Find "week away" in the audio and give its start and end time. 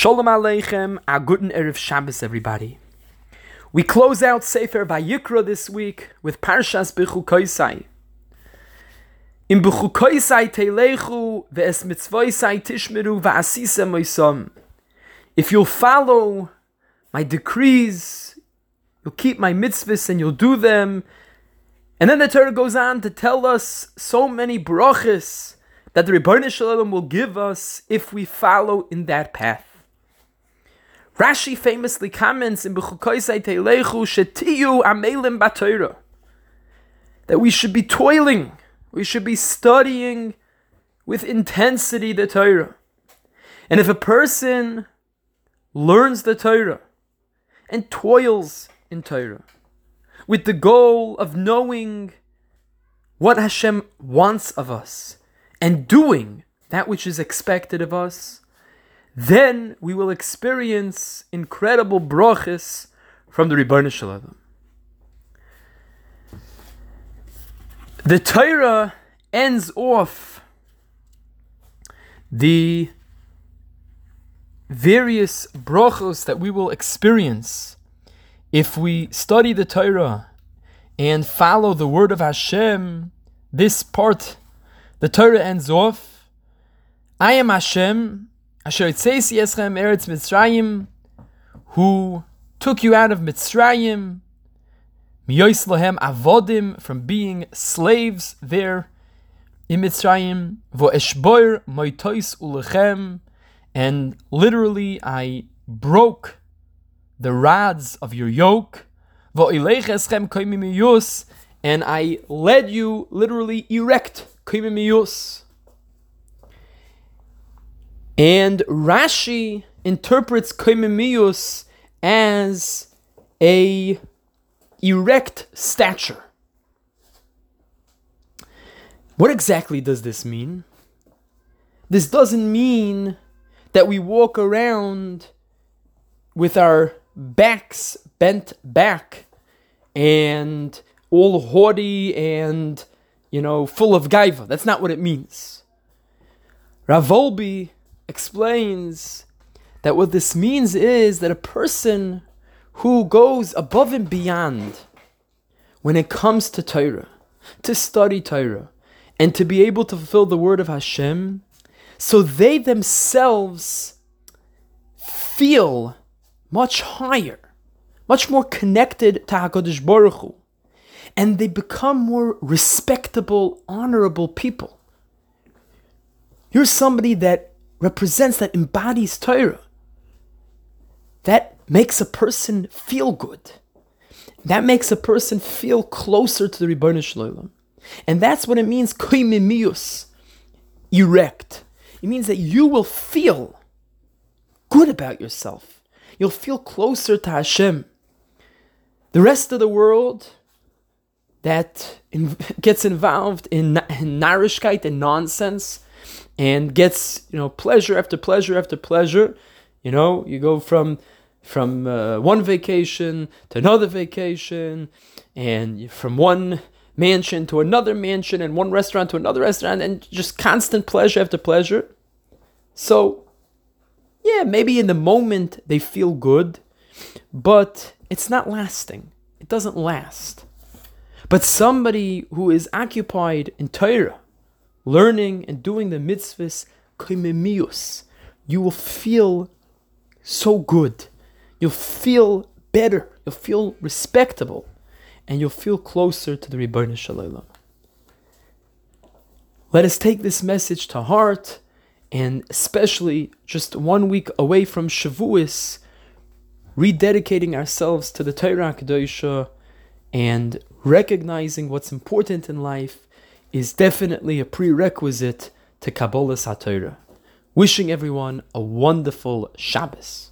254.08-254.64